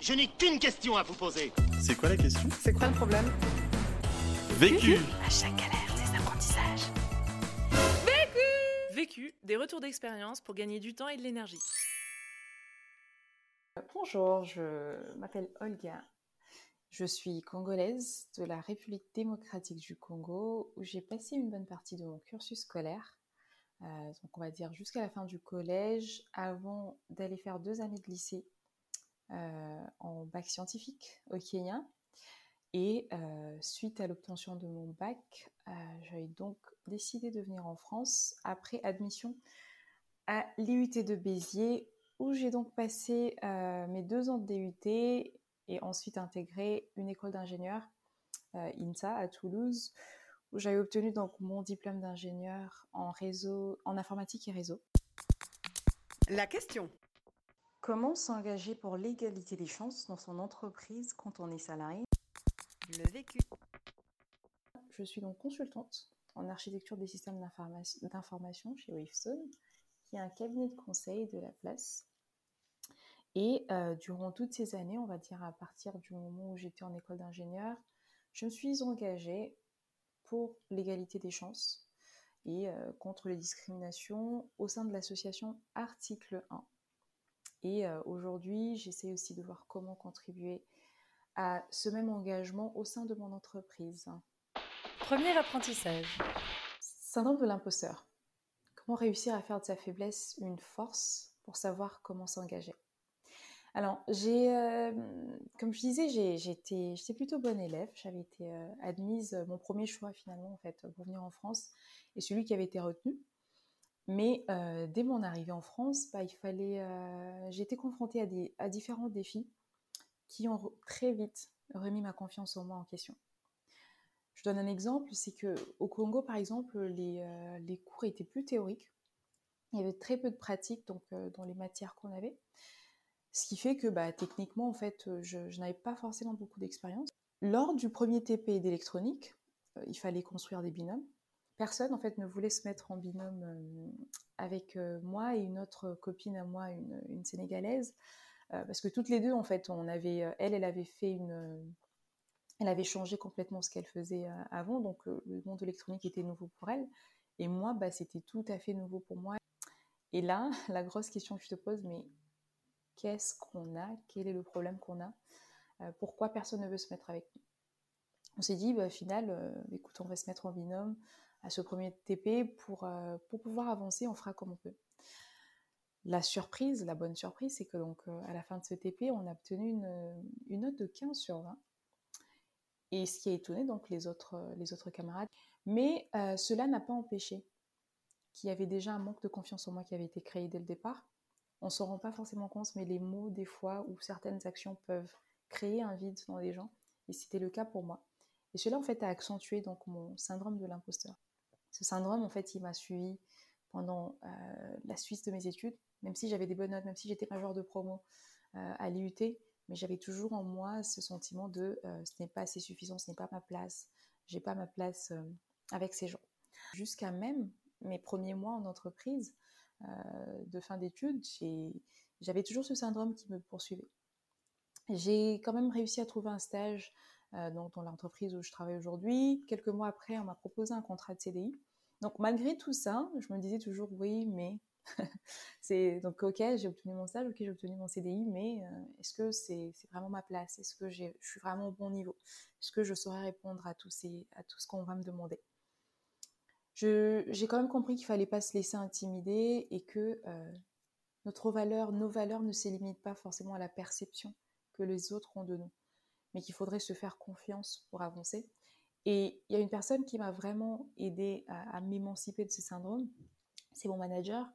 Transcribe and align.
Je 0.00 0.12
n'ai 0.12 0.28
qu'une 0.28 0.60
question 0.60 0.96
à 0.96 1.02
vous 1.02 1.14
poser. 1.14 1.52
C'est 1.80 1.96
quoi 1.96 2.08
la 2.08 2.16
question? 2.16 2.48
C'est 2.60 2.72
quoi 2.72 2.86
le 2.86 2.94
problème? 2.94 3.24
Vécu 4.60 4.96
À 5.24 5.28
chaque 5.28 5.56
galère, 5.56 5.92
des 5.96 6.16
apprentissages. 6.16 6.92
Vécu, 8.92 9.34
des 9.42 9.56
retours 9.56 9.80
d'expérience 9.80 10.40
pour 10.40 10.54
gagner 10.54 10.78
du 10.78 10.94
temps 10.94 11.08
et 11.08 11.16
de 11.16 11.22
l'énergie. 11.22 11.58
Bonjour, 13.92 14.44
je 14.44 14.96
m'appelle 15.16 15.48
Olga. 15.60 16.04
Je 16.90 17.04
suis 17.04 17.42
congolaise 17.42 18.28
de 18.38 18.44
la 18.44 18.60
République 18.60 19.04
démocratique 19.14 19.80
du 19.80 19.96
Congo 19.96 20.72
où 20.76 20.84
j'ai 20.84 21.00
passé 21.00 21.34
une 21.34 21.50
bonne 21.50 21.66
partie 21.66 21.96
de 21.96 22.04
mon 22.04 22.20
cursus 22.20 22.60
scolaire. 22.60 23.16
Euh, 23.82 23.86
donc 24.22 24.38
on 24.38 24.40
va 24.40 24.50
dire 24.52 24.72
jusqu'à 24.72 25.00
la 25.00 25.08
fin 25.08 25.24
du 25.24 25.40
collège 25.40 26.22
avant 26.32 26.98
d'aller 27.10 27.36
faire 27.36 27.58
deux 27.58 27.80
années 27.80 27.98
de 27.98 28.10
lycée 28.10 28.44
en 29.30 30.24
bac 30.26 30.46
scientifique 30.48 31.20
au 31.30 31.38
Kenya. 31.38 31.82
Et 32.74 33.08
euh, 33.12 33.56
suite 33.60 34.00
à 34.00 34.06
l'obtention 34.06 34.56
de 34.56 34.66
mon 34.66 34.94
bac, 34.98 35.50
j'avais 36.02 36.28
donc 36.28 36.56
décidé 36.86 37.30
de 37.30 37.40
venir 37.40 37.66
en 37.66 37.76
France 37.76 38.36
après 38.44 38.80
admission 38.84 39.34
à 40.26 40.46
l'IUT 40.58 41.02
de 41.02 41.14
Béziers 41.14 41.88
où 42.18 42.34
j'ai 42.34 42.50
donc 42.50 42.74
passé 42.74 43.36
mes 43.42 44.02
deux 44.02 44.28
ans 44.28 44.38
de 44.38 44.46
DUT 44.46 45.32
et 45.68 45.82
ensuite 45.82 46.18
intégré 46.18 46.88
une 46.96 47.08
école 47.08 47.32
d'ingénieur, 47.32 47.82
INSA 48.54 49.14
à 49.14 49.28
Toulouse, 49.28 49.92
où 50.52 50.58
j'avais 50.58 50.78
obtenu 50.78 51.12
donc 51.12 51.38
mon 51.40 51.62
diplôme 51.62 52.00
d'ingénieur 52.00 52.88
en 52.92 53.10
réseau, 53.10 53.78
en 53.84 53.96
informatique 53.96 54.48
et 54.48 54.52
réseau. 54.52 54.80
La 56.28 56.46
question. 56.46 56.90
Comment 57.88 58.14
s'engager 58.14 58.74
pour 58.74 58.98
l'égalité 58.98 59.56
des 59.56 59.64
chances 59.64 60.08
dans 60.08 60.18
son 60.18 60.40
entreprise 60.40 61.14
quand 61.14 61.40
on 61.40 61.50
est 61.50 61.56
salarié? 61.56 62.04
Le 62.90 63.10
vécu. 63.10 63.38
Je 64.90 65.04
suis 65.04 65.22
donc 65.22 65.38
consultante 65.38 66.10
en 66.34 66.50
architecture 66.50 66.98
des 66.98 67.06
systèmes 67.06 67.40
d'information 68.02 68.76
chez 68.76 68.92
Wavestone, 68.92 69.40
qui 70.04 70.16
est 70.16 70.20
un 70.20 70.28
cabinet 70.28 70.68
de 70.68 70.74
conseil 70.74 71.28
de 71.28 71.38
la 71.38 71.48
place. 71.62 72.06
Et 73.34 73.64
euh, 73.70 73.94
durant 73.94 74.32
toutes 74.32 74.52
ces 74.52 74.74
années, 74.74 74.98
on 74.98 75.06
va 75.06 75.16
dire 75.16 75.42
à 75.42 75.52
partir 75.52 75.98
du 75.98 76.12
moment 76.12 76.52
où 76.52 76.58
j'étais 76.58 76.84
en 76.84 76.94
école 76.94 77.16
d'ingénieur, 77.16 77.74
je 78.34 78.44
me 78.44 78.50
suis 78.50 78.82
engagée 78.82 79.56
pour 80.26 80.54
l'égalité 80.68 81.18
des 81.18 81.30
chances 81.30 81.88
et 82.44 82.68
euh, 82.68 82.92
contre 82.98 83.28
les 83.30 83.36
discriminations 83.36 84.46
au 84.58 84.68
sein 84.68 84.84
de 84.84 84.92
l'association 84.92 85.58
Article 85.74 86.44
1. 86.50 86.62
Et 87.62 87.86
euh, 87.86 88.00
aujourd'hui, 88.04 88.76
j'essaie 88.76 89.12
aussi 89.12 89.34
de 89.34 89.42
voir 89.42 89.64
comment 89.68 89.94
contribuer 89.94 90.62
à 91.34 91.64
ce 91.70 91.88
même 91.88 92.08
engagement 92.08 92.76
au 92.76 92.84
sein 92.84 93.04
de 93.04 93.14
mon 93.14 93.32
entreprise. 93.32 94.06
Premier 95.00 95.36
apprentissage. 95.36 96.18
Syndrome 96.80 97.38
de 97.38 97.46
l'imposteur. 97.46 98.06
Comment 98.76 98.96
réussir 98.96 99.34
à 99.34 99.42
faire 99.42 99.60
de 99.60 99.64
sa 99.64 99.76
faiblesse 99.76 100.34
une 100.38 100.58
force 100.58 101.34
pour 101.42 101.56
savoir 101.56 102.00
comment 102.02 102.26
s'engager? 102.26 102.74
Alors, 103.74 104.02
j'ai, 104.08 104.54
euh, 104.54 104.92
comme 105.58 105.72
je 105.72 105.80
disais, 105.80 106.08
j'étais, 106.38 106.96
j'étais 106.96 107.14
plutôt 107.14 107.38
bonne 107.38 107.60
élève. 107.60 107.88
J'avais 107.94 108.20
été 108.20 108.52
euh, 108.52 108.68
admise, 108.82 109.34
mon 109.46 109.58
premier 109.58 109.86
choix 109.86 110.12
finalement, 110.12 110.52
en 110.52 110.56
fait, 110.58 110.76
pour 110.80 111.04
venir 111.04 111.22
en 111.22 111.30
France, 111.30 111.70
et 112.16 112.20
celui 112.20 112.44
qui 112.44 112.54
avait 112.54 112.64
été 112.64 112.80
retenu. 112.80 113.16
Mais 114.08 114.44
dès 114.88 115.02
mon 115.02 115.22
arrivée 115.22 115.52
en 115.52 115.60
France, 115.60 116.10
bah, 116.12 116.22
il 116.22 116.34
fallait, 116.36 116.82
j'ai 117.50 117.62
été 117.62 117.76
confrontée 117.76 118.52
à, 118.58 118.68
différents 118.68 119.08
défis 119.08 119.46
qui 120.28 120.48
ont 120.48 120.72
très 120.86 121.12
vite 121.12 121.50
remis 121.74 122.00
ma 122.00 122.14
confiance 122.14 122.56
en 122.56 122.64
moi 122.64 122.78
en 122.78 122.84
question. 122.84 123.14
Je 124.34 124.42
donne 124.44 124.58
un 124.58 124.66
exemple, 124.66 125.14
c'est 125.14 125.32
que 125.32 125.54
au 125.78 125.88
Congo, 125.88 126.22
par 126.22 126.36
exemple, 126.36 126.80
les, 126.80 127.22
les, 127.60 127.76
cours 127.78 128.04
étaient 128.04 128.24
plus 128.24 128.46
théoriques. 128.46 128.90
Il 129.74 129.78
y 129.78 129.82
avait 129.82 129.98
très 129.98 130.16
peu 130.16 130.30
de 130.30 130.36
pratiques 130.36 130.86
donc, 130.86 131.02
dans 131.34 131.44
les 131.44 131.54
matières 131.54 131.94
qu'on 131.94 132.10
avait. 132.12 132.34
Ce 133.32 133.46
qui 133.46 133.56
fait 133.56 133.76
que 133.76 133.86
bah, 133.86 134.12
techniquement, 134.12 134.68
en 134.68 134.72
fait, 134.72 135.06
euh, 135.06 135.22
je, 135.22 135.38
n'avais 135.60 135.74
pas 135.74 135.94
forcément 135.94 136.34
beaucoup 136.34 136.58
d'expérience. 136.60 137.08
Lors 137.40 137.74
du 137.74 137.88
premier 137.88 138.22
TP 138.22 138.58
d'électronique, 138.60 139.36
euh, 139.76 139.84
il 139.86 139.94
fallait 139.94 140.22
construire 140.22 140.62
des 140.62 140.70
binômes. 140.70 141.04
Personne, 141.58 141.92
en 141.92 141.98
fait, 141.98 142.18
ne 142.18 142.26
voulait 142.26 142.50
se 142.50 142.66
mettre 142.66 142.90
en 142.90 142.96
binôme 142.96 143.42
euh, 143.42 143.90
avec 144.38 144.78
moi 145.02 145.36
et 145.36 145.40
une 145.40 145.58
autre 145.58 145.94
copine 146.00 146.36
à 146.36 146.44
moi, 146.44 146.70
une, 146.70 147.24
sénégalaise, 147.24 147.94
parce 148.50 148.80
que 148.80 148.88
toutes 148.88 149.08
les 149.08 149.20
deux, 149.20 149.32
en 149.32 149.42
fait, 149.42 149.68
on 149.68 149.88
avait, 149.88 150.32
elle, 150.38 150.62
avait 150.62 150.84
fait 150.84 151.10
une, 151.10 151.74
elle 152.60 152.68
avait 152.68 152.84
changé 152.84 153.18
complètement 153.18 153.60
ce 153.62 153.68
qu'elle 153.68 153.84
faisait 153.84 154.26
avant, 154.52 154.80
donc 154.80 155.04
le 155.06 155.42
monde 155.44 155.60
électronique 155.60 156.06
était 156.06 156.22
nouveau 156.22 156.48
pour 156.60 156.70
elle, 156.70 156.88
et 157.38 157.48
moi, 157.48 157.72
bah, 157.74 157.90
c'était 157.90 158.20
tout 158.20 158.44
à 158.48 158.58
fait 158.58 158.74
nouveau 158.74 159.00
pour 159.00 159.16
moi. 159.16 159.36
Et 160.12 160.22
là, 160.22 160.50
la 160.68 160.82
grosse 160.82 161.10
question 161.10 161.36
que 161.36 161.44
je 161.44 161.48
te 161.48 161.54
pose, 161.54 161.82
mais 161.84 162.04
qu'est-ce 162.96 163.38
qu'on 163.38 163.76
a, 163.76 163.88
quel 164.08 164.26
est 164.26 164.32
le 164.32 164.42
problème 164.42 164.78
qu'on 164.78 165.00
a, 165.00 165.12
euh, 165.80 165.92
pourquoi 166.00 166.30
personne 166.30 166.60
ne 166.60 166.68
veut 166.68 166.78
se 166.78 166.92
mettre 166.92 167.08
avec 167.10 167.24
nous? 167.34 167.42
On 168.36 168.42
s'est 168.42 168.56
dit, 168.56 168.74
bah, 168.74 168.86
au 168.86 168.90
final, 168.90 169.30
euh, 169.30 169.52
écoute, 169.72 170.00
on 170.00 170.04
va 170.04 170.16
se 170.16 170.28
mettre 170.28 170.46
en 170.46 170.52
binôme 170.52 170.96
à 171.48 171.50
ce 171.50 171.60
premier 171.60 171.92
TP 172.04 172.44
pour, 172.58 172.84
euh, 172.84 173.18
pour 173.28 173.40
pouvoir 173.40 173.68
avancer, 173.68 174.06
on 174.06 174.14
fera 174.14 174.32
comme 174.32 174.52
on 174.52 174.56
peut. 174.56 174.74
La 176.04 176.22
surprise, 176.22 176.84
la 176.84 176.94
bonne 176.94 177.16
surprise, 177.16 177.56
c'est 177.56 177.66
que 177.66 177.76
donc 177.76 178.00
à 178.26 178.32
la 178.32 178.42
fin 178.42 178.58
de 178.58 178.64
ce 178.64 178.74
TP, 178.74 179.10
on 179.10 179.26
a 179.26 179.32
obtenu 179.32 179.68
une, 179.68 180.24
une 180.48 180.60
note 180.60 180.76
de 180.76 180.86
15 180.86 181.18
sur 181.18 181.42
20. 181.42 181.58
Et 182.92 183.04
ce 183.04 183.18
qui 183.18 183.28
a 183.28 183.32
étonné 183.32 183.64
donc 183.64 183.90
les 183.90 184.06
autres, 184.06 184.54
les 184.56 184.72
autres 184.72 184.88
camarades. 184.88 185.28
Mais 185.66 186.08
cela 186.38 186.66
n'a 186.66 186.80
pas 186.80 186.94
empêché 186.94 187.44
qu'il 188.32 188.48
y 188.48 188.50
avait 188.50 188.66
déjà 188.66 188.92
un 188.92 188.98
manque 188.98 189.20
de 189.22 189.28
confiance 189.28 189.68
en 189.68 189.72
moi 189.72 189.84
qui 189.84 189.94
avait 189.94 190.06
été 190.06 190.22
créé 190.22 190.48
dès 190.48 190.60
le 190.60 190.64
départ 190.64 191.04
on 191.60 191.70
s'en 191.70 191.86
rend 191.86 191.98
pas 191.98 192.12
forcément 192.12 192.48
compte, 192.48 192.74
mais 192.76 192.84
les 192.84 192.98
mots, 192.98 193.30
des 193.30 193.44
fois, 193.44 193.84
ou 193.88 194.00
certaines 194.00 194.46
actions 194.46 194.76
peuvent 194.86 195.12
créer 195.48 195.82
un 195.82 195.94
vide 195.96 196.18
dans 196.28 196.38
les 196.38 196.52
gens. 196.52 196.70
Et 197.08 197.12
c'était 197.12 197.38
le 197.38 197.50
cas 197.50 197.64
pour 197.64 197.82
moi. 197.82 198.02
Et 198.54 198.58
cela, 198.58 198.78
en 198.78 198.82
fait, 198.82 199.02
a 199.02 199.08
accentué 199.08 199.60
donc 199.60 199.84
mon 199.86 200.16
syndrome 200.16 200.58
de 200.58 200.66
l'imposteur. 200.66 201.14
Ce 201.70 201.84
syndrome, 201.84 202.22
en 202.22 202.28
fait, 202.28 202.54
il 202.54 202.62
m'a 202.62 202.74
suivi 202.74 203.18
pendant 203.72 204.18
euh, 204.24 204.76
la 204.84 204.96
suite 204.96 205.24
de 205.26 205.30
mes 205.30 205.46
études, 205.46 205.76
même 206.02 206.14
si 206.14 206.28
j'avais 206.28 206.46
des 206.46 206.54
bonnes 206.54 206.70
notes, 206.70 206.84
même 206.84 206.96
si 206.96 207.08
j'étais 207.08 207.28
major 207.30 207.54
de 207.54 207.62
promo 207.62 208.02
euh, 208.54 208.74
à 208.78 208.90
l'IUT, 208.90 209.36
mais 209.68 209.76
j'avais 209.76 209.98
toujours 209.98 210.32
en 210.32 210.42
moi 210.42 210.82
ce 210.82 211.00
sentiment 211.00 211.48
de 211.48 211.78
euh, 211.84 212.04
ce 212.04 212.22
n'est 212.22 212.28
pas 212.28 212.42
assez 212.42 212.60
suffisant, 212.60 212.98
ce 212.98 213.10
n'est 213.10 213.14
pas 213.14 213.28
ma 213.30 213.40
place, 213.42 213.88
j'ai 214.26 214.40
pas 214.40 214.54
ma 214.54 214.66
place 214.66 215.12
avec 215.72 215.94
ces 215.94 216.06
gens. 216.06 216.20
Jusqu'à 216.74 217.12
même 217.12 217.50
mes 217.82 217.98
premiers 217.98 218.34
mois 218.34 218.54
en 218.54 218.64
entreprise, 218.64 219.34
de 220.46 220.58
fin 220.58 220.76
d'études, 220.76 221.24
j'avais 222.20 222.42
toujours 222.42 222.64
ce 222.64 222.74
syndrome 222.74 223.14
qui 223.14 223.30
me 223.30 223.38
poursuivait. 223.38 223.88
J'ai 224.88 225.34
quand 225.34 225.52
même 225.52 225.70
réussi 225.70 226.00
à 226.00 226.06
trouver 226.06 226.30
un 226.30 226.40
stage 226.40 226.92
euh, 227.34 227.50
dans, 227.50 227.70
l'entreprise 227.82 228.34
où 228.34 228.42
je 228.42 228.50
travaille 228.50 228.76
aujourd'hui. 228.76 229.44
Quelques 229.48 229.68
mois 229.68 229.88
après, 229.88 230.18
on 230.18 230.24
m'a 230.24 230.34
proposé 230.34 230.74
un 230.74 230.82
contrat 230.82 231.14
de 231.14 231.20
CDI. 231.20 231.58
Donc 232.00 232.18
malgré 232.18 232.56
tout 232.56 232.72
ça, 232.72 233.10
je 233.18 233.32
me 233.32 233.38
disais 233.38 233.58
toujours 233.58 233.90
oui, 233.92 234.26
mais 234.26 234.58
c'est 235.60 236.00
donc 236.00 236.22
ok, 236.22 236.36
j'ai 236.56 236.68
obtenu 236.68 236.94
mon 236.94 237.06
stage, 237.06 237.26
ok, 237.26 237.36
j'ai 237.38 237.50
obtenu 237.50 237.74
mon 237.74 237.88
CDI, 237.88 238.24
mais 238.26 238.64
euh, 238.64 239.00
est-ce 239.00 239.14
que 239.14 239.32
c'est 239.32 239.72
vraiment 239.90 240.08
ma 240.08 240.22
place? 240.22 240.58
Est-ce 240.58 240.74
que 240.74 240.88
je 240.90 241.04
suis 241.20 241.40
vraiment 241.40 241.68
au 241.68 241.72
bon 241.72 241.90
niveau? 241.90 242.16
Est-ce 242.60 242.72
que 242.72 242.84
je 242.84 242.94
saurais 242.94 243.20
répondre 243.20 243.66
à 243.66 243.74
tout, 243.74 243.90
ces, 243.90 244.26
à 244.36 244.42
tout 244.44 244.58
ce 244.58 244.66
qu'on 244.66 244.84
va 244.84 244.94
me 244.94 245.02
demander? 245.02 245.40
J'ai 246.80 247.46
quand 247.48 247.56
même 247.56 247.68
compris 247.68 247.96
qu'il 247.96 248.06
fallait 248.06 248.24
pas 248.24 248.40
se 248.40 248.56
laisser 248.56 248.76
intimider 248.76 249.66
et 249.72 249.80
que 249.80 250.20
euh, 250.24 250.52
notre 251.24 251.50
valeur, 251.50 251.90
nos 251.90 252.08
valeurs 252.08 252.42
ne 252.42 252.52
s'élimitent 252.52 253.02
pas 253.02 253.16
forcément 253.16 253.54
à 253.54 253.58
la 253.58 253.68
perception 253.68 254.32
que 254.74 254.84
les 254.84 255.12
autres 255.12 255.36
ont 255.36 255.42
de 255.42 255.56
nous, 255.56 255.70
mais 256.34 256.40
qu'il 256.40 256.54
faudrait 256.54 256.80
se 256.80 256.92
faire 256.92 257.18
confiance 257.18 257.86
pour 257.90 258.02
avancer. 258.02 258.48
Et 259.04 259.40
il 259.48 259.54
y 259.54 259.56
a 259.56 259.60
une 259.60 259.68
personne 259.68 260.04
qui 260.04 260.18
m'a 260.18 260.32
vraiment 260.32 260.88
aidé 260.96 261.44
à, 261.48 261.80
m'émanciper 261.80 262.44
de 262.44 262.50
ce 262.50 262.60
syndrome, 262.60 263.08
c'est 263.72 263.88
mon 263.88 263.96
manager. 263.96 264.46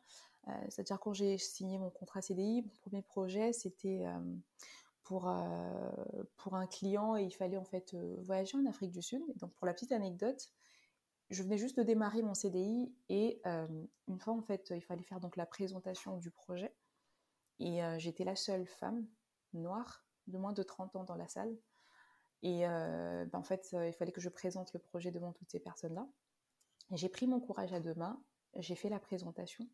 Euh, 0.47 0.51
c'est-à-dire 0.69 0.99
quand 0.99 1.13
j'ai 1.13 1.37
signé 1.37 1.77
mon 1.77 1.89
contrat 1.89 2.21
CDI, 2.21 2.61
mon 2.61 2.73
premier 2.81 3.01
projet, 3.01 3.53
c'était 3.53 4.05
euh, 4.05 4.19
pour, 5.03 5.33
pour 6.37 6.55
un 6.55 6.67
client 6.67 7.15
et 7.15 7.23
il 7.23 7.31
fallait 7.31 7.57
en 7.57 7.63
fait 7.63 7.95
voyager 8.21 8.57
en 8.57 8.65
Afrique 8.65 8.91
du 8.91 9.01
Sud. 9.01 9.23
Et 9.29 9.39
donc 9.39 9.53
pour 9.53 9.65
la 9.65 9.73
petite 9.73 9.91
anecdote, 9.91 10.51
je 11.33 11.43
venais 11.43 11.57
juste 11.57 11.77
de 11.77 11.83
démarrer 11.83 12.21
mon 12.21 12.33
CDI 12.33 12.93
et 13.09 13.41
euh, 13.45 13.67
une 14.07 14.19
fois 14.19 14.33
en 14.33 14.41
fait 14.41 14.71
il 14.75 14.81
fallait 14.81 15.03
faire 15.03 15.19
donc 15.19 15.35
la 15.35 15.45
présentation 15.45 16.17
du 16.17 16.31
projet 16.31 16.73
et 17.59 17.83
euh, 17.83 17.97
j'étais 17.97 18.23
la 18.23 18.35
seule 18.35 18.67
femme 18.67 19.05
noire 19.53 20.05
de 20.27 20.37
moins 20.37 20.53
de 20.53 20.63
30 20.63 20.95
ans 20.95 21.03
dans 21.03 21.15
la 21.15 21.27
salle 21.27 21.55
et 22.41 22.67
euh, 22.67 23.25
ben, 23.25 23.39
en 23.39 23.43
fait 23.43 23.69
il 23.73 23.93
fallait 23.93 24.11
que 24.11 24.21
je 24.21 24.29
présente 24.29 24.73
le 24.73 24.79
projet 24.79 25.11
devant 25.11 25.31
toutes 25.33 25.51
ces 25.51 25.59
personnes 25.59 25.95
là 25.95 26.07
j'ai 26.91 27.09
pris 27.09 27.27
mon 27.27 27.39
courage 27.39 27.73
à 27.73 27.79
deux 27.79 27.95
mains 27.95 28.21
j'ai 28.55 28.75
fait 28.75 28.89
la 28.89 28.99
présentation 28.99 29.67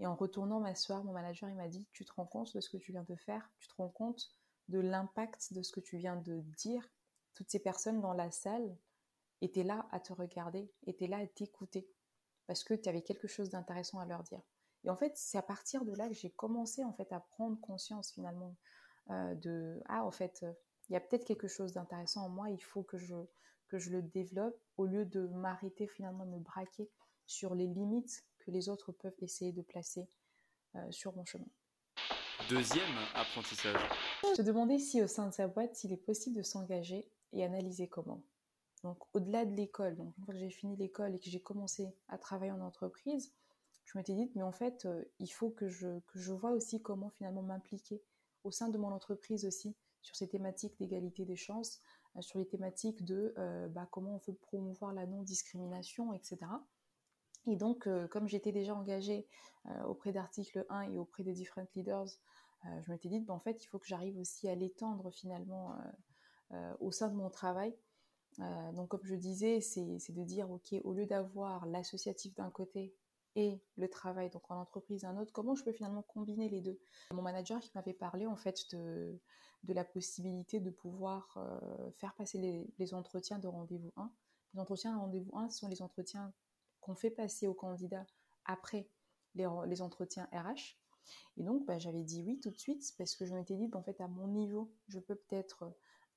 et 0.00 0.06
en 0.06 0.14
retournant 0.14 0.60
m'asseoir 0.60 1.04
mon 1.04 1.12
manager 1.12 1.48
il 1.48 1.56
m'a 1.56 1.68
dit 1.68 1.86
tu 1.92 2.04
te 2.04 2.12
rends 2.14 2.26
compte 2.26 2.54
de 2.54 2.60
ce 2.60 2.70
que 2.70 2.78
tu 2.78 2.90
viens 2.92 3.04
de 3.04 3.14
faire? 3.16 3.48
Tu 3.58 3.68
te 3.68 3.74
rends 3.74 3.90
compte 3.90 4.32
de 4.68 4.80
l'impact 4.80 5.52
de 5.52 5.62
ce 5.62 5.72
que 5.72 5.80
tu 5.80 5.98
viens 5.98 6.16
de 6.16 6.40
dire? 6.56 6.88
Toutes 7.34 7.50
ces 7.50 7.60
personnes 7.60 8.00
dans 8.00 8.14
la 8.14 8.30
salle 8.30 8.76
étaient 9.42 9.62
là 9.62 9.86
à 9.92 10.00
te 10.00 10.12
regarder, 10.12 10.72
étaient 10.86 11.06
là 11.06 11.18
à 11.18 11.26
t'écouter, 11.26 11.88
parce 12.46 12.64
que 12.64 12.74
tu 12.74 12.88
avais 12.88 13.02
quelque 13.02 13.28
chose 13.28 13.50
d'intéressant 13.50 13.98
à 13.98 14.06
leur 14.06 14.22
dire. 14.22 14.40
Et 14.84 14.90
en 14.90 14.96
fait, 14.96 15.12
c'est 15.16 15.38
à 15.38 15.42
partir 15.42 15.84
de 15.84 15.94
là 15.94 16.08
que 16.08 16.14
j'ai 16.14 16.30
commencé 16.30 16.82
en 16.82 16.92
fait 16.94 17.12
à 17.12 17.20
prendre 17.20 17.60
conscience 17.60 18.12
finalement 18.12 18.56
euh, 19.10 19.34
de 19.34 19.80
ah 19.86 20.04
en 20.04 20.10
fait 20.10 20.40
euh, 20.42 20.52
il 20.88 20.94
y 20.94 20.96
a 20.96 21.00
peut-être 21.00 21.24
quelque 21.24 21.48
chose 21.48 21.72
d'intéressant 21.72 22.26
en 22.26 22.28
moi, 22.28 22.50
il 22.50 22.62
faut 22.62 22.82
que 22.82 22.98
je 22.98 23.14
que 23.68 23.78
je 23.78 23.90
le 23.90 24.02
développe 24.02 24.60
au 24.76 24.86
lieu 24.86 25.04
de 25.04 25.28
m'arrêter 25.28 25.86
finalement 25.86 26.26
de 26.26 26.32
me 26.32 26.40
braquer 26.40 26.90
sur 27.26 27.54
les 27.54 27.68
limites 27.68 28.24
que 28.40 28.50
les 28.50 28.68
autres 28.68 28.90
peuvent 28.90 29.14
essayer 29.20 29.52
de 29.52 29.62
placer 29.62 30.08
euh, 30.74 30.90
sur 30.90 31.14
mon 31.14 31.24
chemin. 31.24 31.46
Deuxième 32.48 32.96
apprentissage. 33.14 33.80
Je 34.24 34.34
te 34.34 34.42
demandais 34.42 34.78
si 34.78 35.00
au 35.02 35.06
sein 35.06 35.28
de 35.28 35.32
sa 35.32 35.46
boîte, 35.46 35.84
il 35.84 35.92
est 35.92 36.04
possible 36.04 36.36
de 36.36 36.42
s'engager 36.42 37.08
et 37.32 37.44
analyser 37.44 37.88
comment. 37.88 38.24
Donc 38.82 38.98
au-delà 39.14 39.44
de 39.44 39.54
l'école, 39.54 39.96
donc 39.96 40.16
une 40.18 40.24
fois 40.24 40.34
que 40.34 40.40
j'ai 40.40 40.50
fini 40.50 40.76
l'école 40.76 41.14
et 41.14 41.20
que 41.20 41.30
j'ai 41.30 41.40
commencé 41.40 41.94
à 42.08 42.18
travailler 42.18 42.50
en 42.50 42.60
entreprise, 42.60 43.32
je 43.84 43.98
m'étais 43.98 44.14
dit, 44.14 44.30
mais 44.34 44.42
en 44.42 44.52
fait, 44.52 44.86
euh, 44.86 45.04
il 45.18 45.28
faut 45.28 45.50
que 45.50 45.68
je, 45.68 46.00
que 46.06 46.18
je 46.18 46.32
vois 46.32 46.50
aussi 46.50 46.80
comment 46.80 47.10
finalement 47.10 47.42
m'impliquer 47.42 48.02
au 48.44 48.50
sein 48.50 48.68
de 48.68 48.78
mon 48.78 48.92
entreprise 48.92 49.44
aussi 49.44 49.74
sur 50.02 50.16
ces 50.16 50.28
thématiques 50.28 50.78
d'égalité 50.78 51.24
des 51.24 51.36
chances, 51.36 51.80
euh, 52.16 52.22
sur 52.22 52.38
les 52.38 52.46
thématiques 52.46 53.04
de 53.04 53.34
euh, 53.38 53.68
bah, 53.68 53.88
comment 53.90 54.16
on 54.16 54.18
peut 54.18 54.34
promouvoir 54.34 54.92
la 54.92 55.06
non-discrimination, 55.06 56.12
etc. 56.12 56.38
Et 57.46 57.56
donc, 57.56 57.88
comme 58.10 58.28
j'étais 58.28 58.52
déjà 58.52 58.74
engagée 58.74 59.26
auprès 59.86 60.12
d'article 60.12 60.66
1 60.68 60.92
et 60.92 60.98
auprès 60.98 61.22
des 61.22 61.32
different 61.32 61.66
leaders, 61.74 62.08
je 62.64 62.92
m'étais 62.92 63.08
dit, 63.08 63.18
bah, 63.20 63.32
en 63.32 63.40
fait, 63.40 63.64
il 63.64 63.66
faut 63.66 63.78
que 63.78 63.86
j'arrive 63.86 64.18
aussi 64.18 64.46
à 64.46 64.54
l'étendre 64.54 65.10
finalement 65.10 65.74
au 66.80 66.92
sein 66.92 67.08
de 67.08 67.14
mon 67.14 67.30
travail. 67.30 67.74
donc, 68.74 68.90
comme 68.90 69.04
je 69.04 69.14
disais, 69.14 69.62
c'est 69.62 70.12
de 70.12 70.22
dire, 70.22 70.50
OK, 70.50 70.74
au 70.84 70.92
lieu 70.92 71.06
d'avoir 71.06 71.64
l'associatif 71.64 72.34
d'un 72.34 72.50
côté 72.50 72.94
et 73.36 73.62
le 73.76 73.88
travail, 73.88 74.30
donc 74.30 74.50
en 74.50 74.60
entreprise 74.60 75.04
un 75.04 75.16
autre, 75.16 75.32
comment 75.32 75.54
je 75.54 75.62
peux 75.62 75.72
finalement 75.72 76.02
combiner 76.02 76.48
les 76.48 76.60
deux? 76.60 76.80
Mon 77.12 77.22
manager 77.22 77.60
qui 77.60 77.70
m'avait 77.74 77.92
parlé 77.92 78.26
en 78.26 78.36
fait 78.36 78.74
de, 78.74 79.20
de 79.62 79.72
la 79.72 79.84
possibilité 79.84 80.60
de 80.60 80.70
pouvoir 80.70 81.36
euh, 81.36 81.90
faire 81.92 82.14
passer 82.14 82.38
les, 82.38 82.66
les 82.78 82.94
entretiens 82.94 83.38
de 83.38 83.46
rendez-vous 83.46 83.92
1. 83.96 84.12
Les 84.54 84.60
entretiens 84.60 84.94
de 84.94 84.98
rendez-vous 84.98 85.36
1 85.36 85.50
sont 85.50 85.68
les 85.68 85.82
entretiens 85.82 86.32
qu'on 86.80 86.94
fait 86.94 87.10
passer 87.10 87.46
aux 87.46 87.54
candidats 87.54 88.06
après 88.46 88.88
les, 89.34 89.46
les 89.66 89.82
entretiens 89.82 90.28
RH. 90.32 90.76
Et 91.36 91.42
donc 91.44 91.64
bah, 91.66 91.78
j'avais 91.78 92.02
dit 92.02 92.22
oui 92.24 92.40
tout 92.40 92.50
de 92.50 92.58
suite 92.58 92.94
parce 92.98 93.14
que 93.14 93.24
je 93.24 93.34
m'étais 93.34 93.56
dit 93.56 93.70
en 93.72 93.82
fait 93.82 94.00
à 94.00 94.08
mon 94.08 94.28
niveau, 94.28 94.72
je 94.88 94.98
peux 94.98 95.14
peut-être 95.14 95.72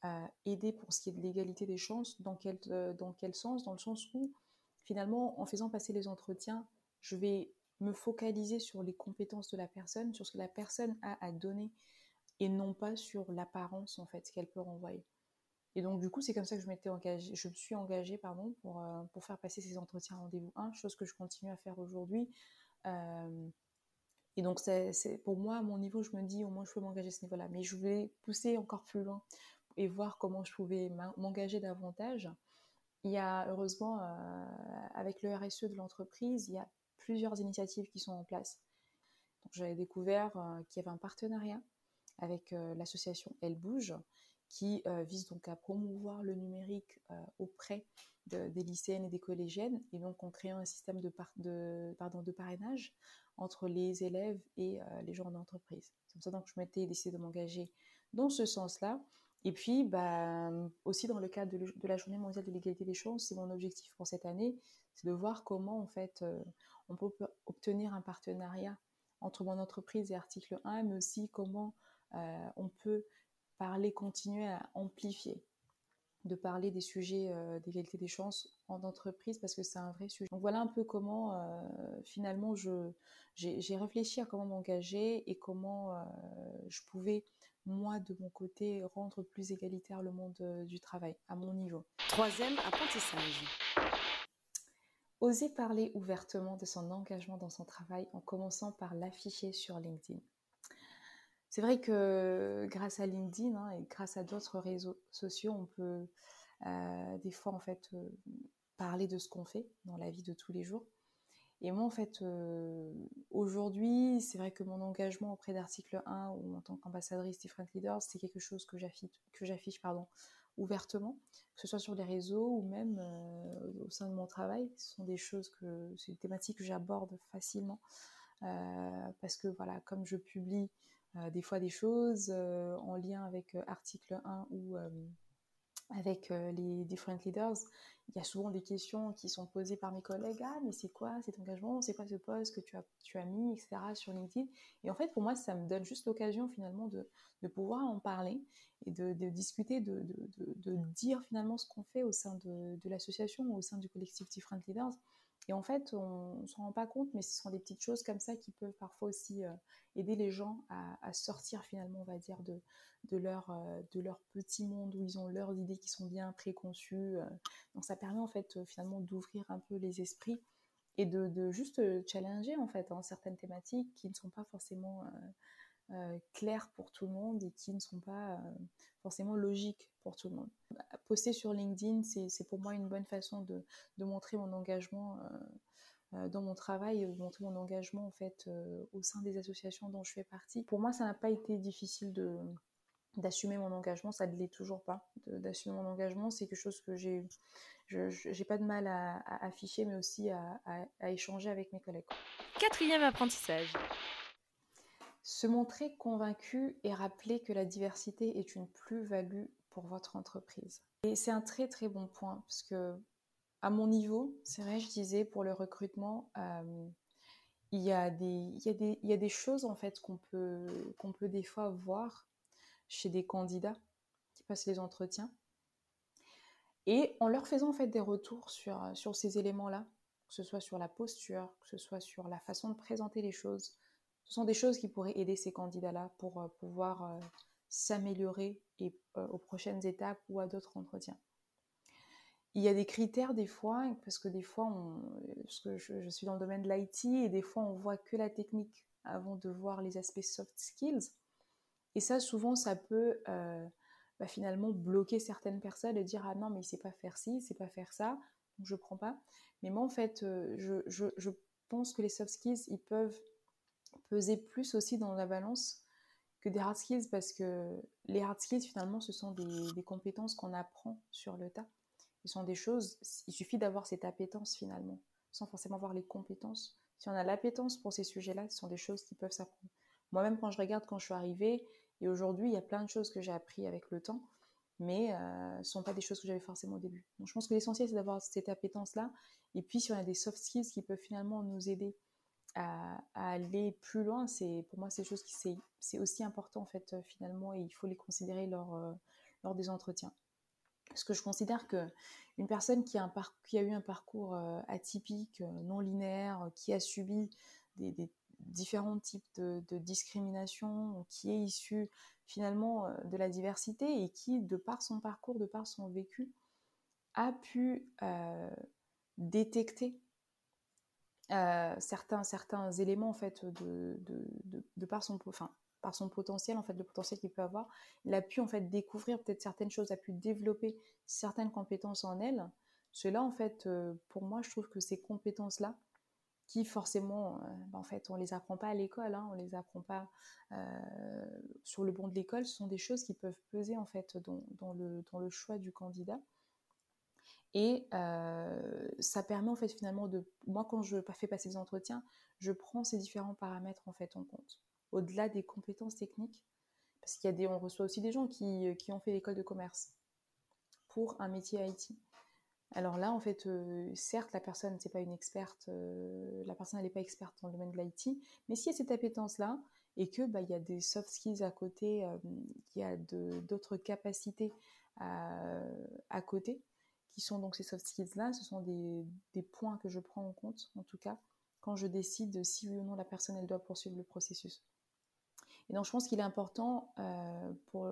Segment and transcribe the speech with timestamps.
[0.05, 2.21] euh, aider pour ce qui est de l'égalité des chances.
[2.21, 3.63] Dans quel, euh, dans quel sens?
[3.63, 4.33] Dans le sens où
[4.83, 6.67] finalement en faisant passer les entretiens,
[7.03, 7.51] je vais
[7.81, 11.31] me focaliser sur les compétences de la personne, sur ce que la personne a à
[11.31, 11.71] donner
[12.39, 15.03] et non pas sur l'apparence en fait qu'elle peut renvoyer.
[15.75, 18.17] Et donc du coup, c'est comme ça que je m'étais engagée, je me suis engagée
[18.17, 21.57] pardon pour euh, pour faire passer ces entretiens rendez-vous 1, chose que je continue à
[21.57, 22.29] faire aujourd'hui.
[22.87, 23.49] Euh,
[24.35, 26.79] et donc c'est pour moi à mon niveau, je me dis au moins je peux
[26.79, 29.21] m'engager à ce niveau-là, mais je vais pousser encore plus loin
[29.77, 32.29] et voir comment je pouvais m'engager davantage.
[33.03, 34.45] Il y a heureusement euh,
[34.93, 36.67] avec le RSE de l'entreprise, il y a
[37.03, 38.59] plusieurs initiatives qui sont en place.
[39.51, 41.61] J'avais découvert euh, qu'il y avait un partenariat
[42.19, 43.93] avec euh, l'association Elle Bouge
[44.47, 46.99] qui euh, vise donc à promouvoir le numérique
[47.39, 47.85] auprès
[48.27, 51.09] des lycéennes et des collégiennes et donc en créant un système de,
[51.97, 52.93] pardon, de parrainage
[53.35, 55.91] entre les élèves et les gens en entreprise.
[56.07, 57.69] C'est pour ça que je m'étais décidé de m'engager
[58.13, 59.03] dans ce sens-là.
[59.45, 60.51] Et puis, bah,
[60.85, 63.91] aussi dans le cadre de, la Journée mondiale de l'égalité des chances, c'est mon objectif
[63.97, 64.57] pour cette année,
[64.95, 66.23] c'est de voir comment en fait
[66.89, 67.11] on peut
[67.45, 68.77] obtenir un partenariat
[69.21, 71.75] entre mon entreprise et article 1, mais aussi comment
[72.15, 73.05] euh, on peut
[73.57, 75.41] parler, continuer à amplifier,
[76.25, 80.09] de parler des sujets euh, d'égalité des chances en entreprise parce que c'est un vrai
[80.09, 80.29] sujet.
[80.31, 86.05] Donc voilà un peu comment euh, finalement j'ai réfléchi à comment m'engager et comment
[86.67, 87.25] je pouvais
[87.65, 91.85] moi de mon côté rendre plus égalitaire le monde du travail à mon niveau.
[92.09, 93.45] Troisième apprentissage.
[95.21, 100.19] Oser parler ouvertement de son engagement dans son travail en commençant par l'afficher sur LinkedIn.
[101.49, 106.07] C'est vrai que grâce à LinkedIn hein, et grâce à d'autres réseaux sociaux, on peut
[106.65, 108.09] euh, des fois en fait euh,
[108.75, 110.83] parler de ce qu'on fait dans la vie de tous les jours.
[111.63, 112.93] Et moi en fait euh,
[113.31, 118.01] aujourd'hui, c'est vrai que mon engagement auprès d'article 1 ou en tant qu'ambassadrice Different Leaders,
[118.01, 120.05] c'est quelque chose que j'affiche, pardon,
[120.57, 121.17] ouvertement,
[121.55, 124.69] que ce soit sur les réseaux ou même euh, au sein de mon travail.
[124.75, 127.79] Ce sont des choses que, c'est des thématiques que j'aborde facilement
[128.43, 130.69] euh, parce que voilà, comme je publie
[131.31, 134.75] des fois des choses en lien avec article 1 ou
[135.89, 137.57] avec les different leaders,
[138.09, 140.41] il y a souvent des questions qui sont posées par mes collègues.
[140.43, 141.81] Ah, mais c'est quoi cet engagement?
[141.81, 143.77] C'est quoi ce poste que tu as, tu as mis, etc.
[143.95, 144.47] sur LinkedIn?
[144.83, 147.07] Et en fait, pour moi, ça me donne juste l'occasion finalement de,
[147.41, 148.41] de, pouvoir en parler
[148.85, 150.05] et de, de discuter, de,
[150.37, 154.61] de, dire finalement ce qu'on fait au sein de, l'association, au sein du collectif Different
[154.67, 154.93] Leaders.
[155.49, 158.03] Et en fait, on ne s'en rend pas compte, mais ce sont des petites choses
[158.03, 159.51] comme ça qui peuvent parfois aussi euh,
[159.95, 164.65] aider les gens à, sortir finalement, on va dire, de, leur, euh, de leur petit
[164.65, 167.17] monde où ils ont leurs idées qui sont bien préconçues.
[167.17, 167.25] Euh.
[167.75, 170.39] Donc ça permet en fait finalement d'ouvrir un peu les esprits
[170.97, 175.03] et de, de juste challenger en fait hein, certaines thématiques qui ne sont pas forcément
[175.91, 178.39] euh, claires pour tout le monde et qui ne sont pas
[179.01, 180.49] forcément logiques pour tout le monde.
[180.71, 183.63] Bah, poster sur LinkedIn, c'est pour moi une bonne façon de,
[183.97, 185.19] de montrer mon engagement
[186.15, 190.03] euh, dans mon travail, montrer mon engagement en fait euh, au sein des associations dont
[190.03, 190.63] je fais partie.
[190.63, 192.37] Pour moi, ça n'a pas été difficile de
[193.15, 195.07] d'assumer mon engagement, ça ne l'est toujours pas.
[195.27, 197.23] D'assumer mon engagement, c'est quelque chose que j'ai,
[197.87, 202.07] j'ai pas de mal à, afficher, mais aussi à, échanger avec mes collègues.
[202.59, 203.71] Quatrième apprentissage.
[205.23, 210.81] Se montrer convaincu et rappeler que la diversité est une plus-value pour votre entreprise.
[211.03, 212.95] Et c'est un très très bon point parce que
[213.61, 216.89] à mon niveau, c'est vrai, je disais pour le recrutement, euh,
[217.71, 220.01] il, y a des, il, y a des, il y a des choses en fait
[220.01, 222.27] qu'on peut, qu'on peut des fois voir
[222.89, 223.77] chez des candidats
[224.33, 225.31] qui passent les entretiens.
[226.85, 229.85] Et en leur faisant en fait des retours sur, sur ces éléments-là,
[230.27, 233.31] que ce soit sur la posture, que ce soit sur la façon de présenter les
[233.31, 233.77] choses,
[234.25, 237.19] ce sont des choses qui pourraient aider ces candidats-là pour euh, pouvoir euh,
[237.69, 241.17] s'améliorer et, euh, aux prochaines étapes ou à d'autres entretiens.
[242.55, 244.71] Il y a des critères des fois, parce que des fois,
[245.41, 248.15] parce que je, suis dans le domaine de l'IT et des fois on voit que
[248.15, 251.09] la technique avant de voir les aspects soft skills.
[251.95, 256.59] Et ça, souvent, ça peut bah, finalement bloquer certaines personnes et dire ah non mais
[256.59, 258.19] il sait pas faire ci, il sait pas faire ça,
[258.59, 259.19] donc je prends pas.
[259.63, 261.31] Mais moi en fait, je, je
[261.69, 263.19] pense que les soft skills ils peuvent
[264.09, 265.83] peser plus aussi dans la balance
[266.41, 270.53] que des hard skills parce que les hard skills finalement ce sont des, compétences qu'on
[270.53, 271.67] apprend sur le tas.
[272.21, 272.97] Ce sont des choses,
[273.27, 274.99] il suffit d'avoir cette appétence finalement,
[275.31, 276.79] sans forcément avoir les compétences.
[276.99, 279.71] Si on a l'appétence pour ces sujets-là, ce sont des choses qui peuvent s'apprendre.
[280.11, 281.65] Moi-même quand je regarde quand je suis arrivée,
[282.01, 284.29] et aujourd'hui il y a plein de choses que j'ai appris avec le temps,
[284.79, 287.05] mais euh, ce ne sont pas des choses que j'avais forcément au début.
[287.19, 289.11] Donc je pense que l'essentiel c'est d'avoir cette appétence-là,
[289.55, 291.95] et puis si on a des soft skills qui peuvent finalement nous aider
[292.55, 295.33] à, aller plus loin, c'est pour moi c'est choses qui
[295.79, 298.93] c'est aussi important en fait euh, finalement et il faut les considérer lors, euh,
[299.43, 300.13] lors des entretiens.
[300.89, 301.87] Parce que je considère que
[302.37, 306.73] une personne qui a, un qui a eu un parcours euh, atypique, non linéaire, qui
[306.73, 307.29] a subi
[307.77, 311.89] des, différents types de, de, discrimination, qui est issu
[312.25, 316.31] finalement de la diversité et qui, de par son parcours, de par son vécu,
[317.13, 317.87] a pu
[319.17, 319.97] détecter
[321.33, 326.57] euh, certains, certains éléments en fait de, de, de, par, son, enfin, par son potentiel,
[326.57, 327.67] en fait, le potentiel qu'il peut avoir,
[328.05, 332.19] il a pu en fait découvrir peut-être certaines choses, a pu développer certaines compétences en
[332.19, 332.49] elle.
[332.91, 335.75] Cela en fait, euh, pour moi, je trouve que ces compétences-là,
[336.45, 339.55] qui forcément, euh, ben, en fait, on les apprend pas à l'école, hein, on les
[339.55, 340.07] apprend pas
[341.63, 344.43] sur le banc de l'école, ce sont des choses qui peuvent peser en fait dans,
[344.59, 346.19] dans, le, dans le choix du candidat.
[347.53, 352.03] Et euh, ça permet en fait finalement de, moi quand je fais passer les entretiens,
[352.39, 354.59] je prends ces différents paramètres en fait en compte,
[354.91, 356.41] au-delà des compétences techniques,
[356.99, 359.35] parce qu'il y a des, on reçoit aussi des gens qui, qui ont fait l'école
[359.35, 359.93] de commerce
[360.87, 361.91] pour un métier IT.
[362.75, 366.81] Alors là, en fait, euh, certes, la personne n'est pas une experte, euh, la personne
[366.81, 368.17] n'est pas experte dans le domaine de l'IT,
[368.49, 369.59] mais s'il y a cette appétence-là
[369.95, 372.97] et que bah, il y a des soft skills à côté, il y a
[373.41, 374.51] d'autres capacités
[374.99, 376.63] à côté,
[377.13, 380.71] qui sont donc ces soft skills-là, ce sont des, points que je prends en compte,
[380.77, 381.17] en tout cas,
[381.61, 384.63] quand je décide si oui ou non la personne elle doit poursuivre le processus.
[385.69, 387.87] Et donc je pense qu'il est important euh, pour,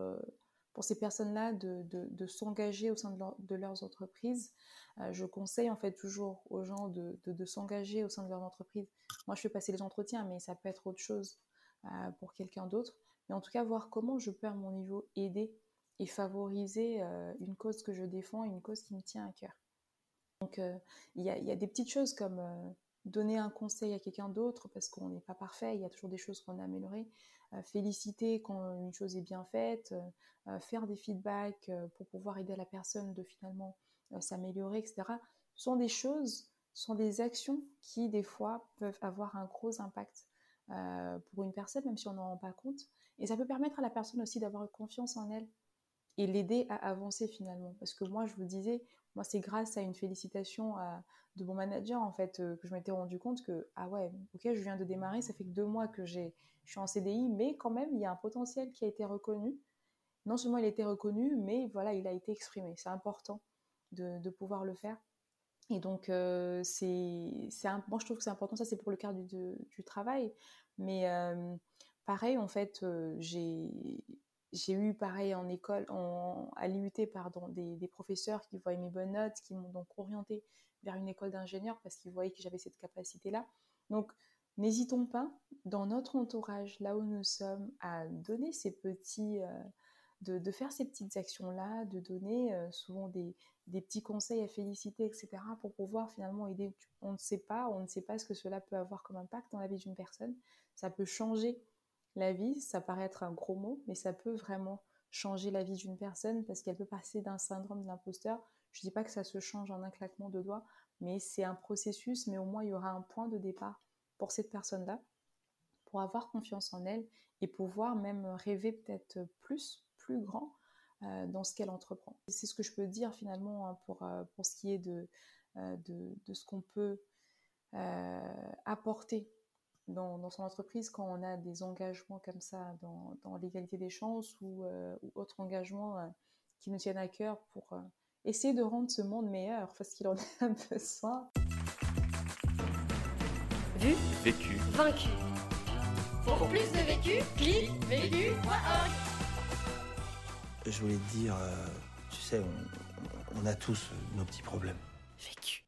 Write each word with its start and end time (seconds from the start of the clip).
pour 0.74 0.84
ces 0.84 1.00
personnes-là 1.00 1.54
de, 1.54 2.28
s'engager 2.28 2.92
au 2.92 2.96
sein 2.96 3.12
de, 3.12 3.20
leur, 3.20 3.36
de 3.40 3.56
leurs 3.56 3.84
entreprises. 3.84 4.54
Euh, 5.00 5.14
je 5.14 5.26
conseille 5.26 5.70
en 5.70 5.78
fait 5.78 5.94
toujours 5.94 6.44
aux 6.50 6.64
gens 6.64 6.90
de, 6.90 7.18
de 7.26 7.46
s'engager 7.46 8.04
au 8.04 8.10
sein 8.10 8.24
de 8.24 8.30
leur 8.30 8.42
entreprise. 8.42 8.88
Moi 9.28 9.36
je 9.36 9.42
fais 9.42 9.50
passer 9.50 9.72
les 9.72 9.82
entretiens, 9.82 10.26
mais 10.26 10.40
ça 10.40 10.56
peut 10.56 10.68
être 10.68 10.86
autre 10.88 11.00
chose 11.00 11.40
euh, 11.86 12.12
pour 12.20 12.34
quelqu'un 12.36 12.68
d'autre. 12.68 12.94
Mais 13.28 13.36
en 13.36 13.42
tout 13.42 13.50
cas, 13.50 13.64
voir 13.64 13.90
comment 13.90 14.20
je 14.20 14.30
peux 14.30 14.46
à 14.46 14.54
mon 14.54 14.72
niveau 14.72 15.08
aider 15.16 15.52
et 16.02 16.08
favoriser 16.08 17.00
euh, 17.00 17.32
une 17.40 17.56
cause 17.56 17.84
que 17.84 17.94
je 17.94 18.04
défends, 18.04 18.44
une 18.44 18.60
cause 18.60 18.82
qui 18.82 18.96
me 18.96 19.04
tient 19.04 19.28
à 19.28 19.32
cœur. 19.34 19.56
Donc 20.42 20.58
euh, 20.58 20.76
il 21.14 21.24
y, 21.24 21.30
a, 21.30 21.56
des 21.56 21.68
petites 21.68 21.92
choses 21.92 22.16
comme 22.16 22.40
euh, 22.40 22.70
donner 23.06 23.38
un 23.38 23.52
conseil 23.52 23.94
à 23.94 24.00
quelqu'un 24.00 24.28
d'autre 24.28 24.68
parce 24.70 24.90
qu'on 24.90 25.10
n'est 25.10 25.22
pas 25.22 25.36
parfait, 25.36 25.76
il 25.76 25.82
y 25.82 25.86
a 25.86 25.90
toujours 25.90 26.10
des 26.10 26.18
choses 26.18 26.42
qu'on 26.42 26.58
a 26.58 26.64
améliorées, 26.64 27.08
féliciter 27.64 28.42
quand 28.42 28.80
une 28.80 28.94
chose 28.94 29.18
est 29.18 29.22
bien 29.22 29.44
faite, 29.52 29.94
faire 30.62 30.88
des 30.88 30.96
feedbacks 30.96 31.70
pour 31.98 32.08
pouvoir 32.08 32.38
aider 32.38 32.56
la 32.56 32.66
personne 32.66 33.14
de 33.14 33.24
finalement 33.24 33.76
s'améliorer, 34.22 34.80
etc. 34.80 35.04
Ce 35.56 35.64
sont 35.64 35.76
des 35.76 35.90
choses, 35.90 36.50
sont 36.74 36.96
des 36.96 37.20
actions 37.20 37.62
qui 37.82 38.08
des 38.08 38.24
fois 38.24 38.70
peuvent 38.78 38.98
avoir 39.02 39.36
un 39.36 39.46
gros 39.46 39.82
impact 39.82 40.28
pour 40.68 41.44
une 41.44 41.52
personne, 41.52 41.84
même 41.84 41.98
si 41.98 42.08
on 42.08 42.14
n'en 42.14 42.30
rend 42.30 42.38
pas 42.38 42.54
compte. 42.54 42.80
Et 43.20 43.28
ça 43.28 43.36
peut 43.36 43.46
permettre 43.46 43.80
à 43.80 43.82
la 43.82 43.90
personne 43.90 44.22
aussi 44.22 44.40
d'avoir 44.40 44.72
confiance 44.72 45.18
en 45.18 45.30
elle 45.30 45.48
et 46.18 46.28
l'aider 46.28 46.66
à 46.70 46.76
avancer 46.90 47.28
finalement. 47.28 47.76
Parce 47.80 47.94
que 47.94 48.06
moi, 48.06 48.26
je 48.26 48.34
vous 48.36 48.46
disais, 48.46 48.84
moi, 49.16 49.24
c'est 49.24 49.40
grâce 49.40 49.78
à 49.78 49.82
une 49.82 49.96
félicitation 49.96 50.76
de 51.36 51.46
mon 51.46 51.54
manager, 51.54 52.02
en 52.02 52.12
fait, 52.12 52.40
euh, 52.40 52.56
que 52.58 52.68
je 52.68 52.74
m'étais 52.74 52.92
rendu 52.92 53.20
compte 53.20 53.42
que, 53.44 53.68
ah 53.76 53.88
ouais, 53.88 54.12
ok, 54.36 54.42
je 54.44 54.62
viens 54.62 54.78
de 54.78 54.84
démarrer, 54.84 55.22
ça 55.22 55.34
fait 55.34 55.44
deux 55.44 55.66
mois 55.66 55.88
que 55.88 56.06
je 56.06 56.20
suis 56.66 56.80
en 56.80 56.88
CDI, 56.88 57.30
mais 57.30 57.56
quand 57.58 57.70
même, 57.70 57.90
il 57.94 58.00
y 58.00 58.06
a 58.06 58.12
un 58.12 58.16
potentiel 58.16 58.72
qui 58.72 58.86
a 58.86 58.88
été 58.88 59.06
reconnu. 59.06 59.58
Non 60.26 60.38
seulement 60.38 60.58
il 60.58 60.66
a 60.66 60.68
été 60.68 60.84
reconnu, 60.84 61.36
mais 61.38 61.68
voilà, 61.74 61.94
il 61.94 62.06
a 62.08 62.12
été 62.12 62.32
exprimé. 62.32 62.76
C'est 62.78 62.90
important 62.90 63.42
de, 63.92 64.30
pouvoir 64.30 64.66
le 64.66 64.76
faire. 64.76 64.98
Et 65.70 65.80
donc, 65.80 66.10
euh, 66.10 66.62
c'est, 66.64 67.50
moi, 67.88 67.98
je 68.00 68.06
trouve 68.06 68.18
que 68.18 68.24
c'est 68.24 68.30
important. 68.30 68.56
Ça, 68.56 68.66
c'est 68.66 68.78
pour 68.78 68.92
le 68.92 68.98
cadre 68.98 69.24
du, 69.24 69.84
travail. 69.86 70.32
Mais 70.78 71.10
euh, 71.10 71.56
pareil, 72.06 72.38
en 72.38 72.48
fait, 72.48 72.86
j'ai 73.20 73.72
j'ai 74.54 74.74
eu 74.74 74.94
pareil 74.94 75.34
en 75.34 75.48
école, 75.48 75.86
à 76.56 76.68
l'IUT, 76.68 77.08
pardon, 77.14 77.48
des, 77.50 77.76
des, 77.78 77.88
professeurs 77.88 78.42
qui 78.42 78.58
voyaient 78.58 78.78
mes 78.78 78.90
bonnes 78.90 79.14
notes, 79.14 79.40
qui 79.44 79.56
m'ont 79.56 79.70
donc 79.70 79.88
orienté 79.98 80.44
vers 80.84 80.96
une 80.96 81.08
école 81.08 81.32
d'ingénieur 81.32 81.80
parce 81.82 81.96
qu'ils 81.98 82.12
voyaient 82.12 82.32
que 82.32 82.42
j'avais 82.42 82.58
cette 82.58 82.78
capacité-là. 82.78 83.46
Donc, 83.90 84.12
n'hésitons 84.58 85.06
pas, 85.06 85.32
dans 85.66 85.86
notre 85.86 86.16
entourage, 86.16 86.80
là 86.80 86.98
où 86.98 87.04
nous 87.04 87.24
sommes, 87.24 87.72
à 87.80 88.08
donner 88.08 88.52
ces 88.52 88.72
petits, 88.72 89.42
euh, 89.42 89.64
de, 90.22 90.38
de, 90.38 90.52
faire 90.52 90.72
ces 90.72 90.86
petites 90.86 91.18
actions-là, 91.18 91.86
de 91.86 92.00
donner 92.00 92.54
euh, 92.54 92.72
souvent 92.72 93.08
des, 93.08 93.36
des, 93.68 93.82
petits 93.82 94.02
conseils 94.02 94.44
à 94.44 94.48
féliciter, 94.48 95.06
etc., 95.06 95.30
pour 95.62 95.74
pouvoir 95.74 96.12
finalement 96.12 96.48
aider. 96.48 96.76
On 97.02 97.14
ne 97.14 97.18
sait 97.18 97.40
pas, 97.40 97.70
on 97.70 97.82
ne 97.82 97.88
sait 97.88 98.02
pas 98.02 98.18
ce 98.18 98.26
que 98.26 98.34
cela 98.34 98.60
peut 98.60 98.76
avoir 98.76 99.04
comme 99.04 99.18
impact 99.18 99.52
dans 99.52 99.60
la 99.60 99.68
vie 99.68 99.78
d'une 99.78 99.96
personne. 99.96 100.36
Ça 100.76 100.90
peut 100.90 101.06
changer 101.06 101.62
la 102.16 102.34
vie, 102.34 102.60
ça 102.60 102.82
paraît 102.82 103.06
être 103.06 103.24
un 103.24 103.32
gros 103.32 103.56
mot, 103.56 103.82
mais 103.88 103.96
ça 103.96 104.14
peut 104.14 104.36
vraiment 104.36 104.84
changer 105.10 105.52
la 105.52 105.64
vie 105.64 105.76
d'une 105.76 105.98
personne 105.98 106.46
parce 106.46 106.62
qu'elle 106.62 106.78
peut 106.78 106.86
passer 106.86 107.22
d'un 107.22 107.38
syndrome 107.38 107.82
de 107.82 107.88
l'imposteur. 107.88 108.40
Je 108.72 108.86
ne 108.86 108.90
dis 108.90 108.94
pas 108.94 109.04
que 109.04 109.12
ça 109.12 109.24
se 109.24 109.40
change 109.40 109.72
en 109.72 109.84
un 109.84 109.90
claquement 109.90 110.30
de 110.30 110.42
doigts, 110.42 110.66
mais 111.02 111.20
c'est 111.20 111.44
un 111.44 111.56
processus, 111.56 112.28
mais 112.28 112.38
au 112.38 112.46
moins 112.46 112.64
il 112.64 112.70
y 112.70 112.74
aura 112.74 112.92
un 112.92 113.02
point 113.02 113.28
de 113.28 113.38
départ 113.38 113.82
pour 114.18 114.32
cette 114.32 114.50
personne-là, 114.50 115.02
pour 115.86 116.02
avoir 116.02 116.30
confiance 116.32 116.74
en 116.74 116.86
elle 116.86 117.06
et 117.42 117.48
pouvoir 117.48 117.96
même 117.96 118.26
rêver 118.26 118.72
peut-être 118.72 119.28
plus, 119.42 119.86
plus 119.98 120.22
grand 120.22 120.56
dans 121.02 121.44
ce 121.44 121.56
qu'elle 121.56 121.72
entreprend. 121.72 122.16
C'est 122.28 122.46
ce 122.46 122.54
que 122.54 122.62
je 122.62 122.74
peux 122.74 122.86
dire 122.86 123.14
finalement 123.16 123.68
hein, 123.68 123.80
pour, 123.86 124.08
pour 124.36 124.46
ce 124.46 124.56
qui 124.56 124.72
est 124.72 124.78
de, 124.78 125.10
de 125.56 126.34
ce 126.34 126.46
qu'on 126.46 126.62
peut 126.62 127.02
apporter 128.66 129.28
dans, 129.92 130.30
son 130.30 130.44
entreprise 130.44 130.90
quand 130.90 131.06
on 131.06 131.24
a 131.24 131.38
des 131.38 131.64
engagements 131.64 132.20
comme 132.20 132.40
ça 132.42 132.76
dans, 132.82 133.18
dans 133.24 133.38
l'égalité 133.38 133.78
des 133.78 133.90
chances 133.90 134.36
ou, 134.42 134.64
euh, 134.64 134.96
ou 135.04 135.12
autres 135.16 135.40
engagements 135.40 136.00
euh, 136.00 136.08
qui 136.60 136.72
nous 136.72 136.78
tiennent 136.78 136.98
à 136.98 137.08
cœur 137.08 137.38
pour 137.54 137.74
euh, 137.74 137.82
essayer 138.26 138.54
de 138.54 138.62
rendre 138.62 138.90
ce 138.90 139.02
monde 139.02 139.30
meilleur 139.30 139.74
parce 139.78 139.94
qu'il 139.94 140.08
en 140.08 140.16
a 140.42 140.48
besoin. 140.70 141.30
Vu, 143.78 143.96
Vécu. 144.24 144.56
vaincu. 144.72 145.10
Pour 146.24 146.48
plus 146.50 146.72
de 146.72 146.86
vécu, 146.86 147.24
clique 147.36 147.72
vécu.org. 147.86 148.92
Je 150.68 150.82
voulais 150.82 150.98
te 150.98 151.18
dire, 151.18 151.36
tu 152.12 152.22
sais, 152.22 152.40
on, 152.40 153.42
on 153.42 153.46
a 153.48 153.56
tous 153.56 153.90
nos 154.16 154.24
petits 154.24 154.44
problèmes. 154.44 154.78
Vécu. 155.18 155.66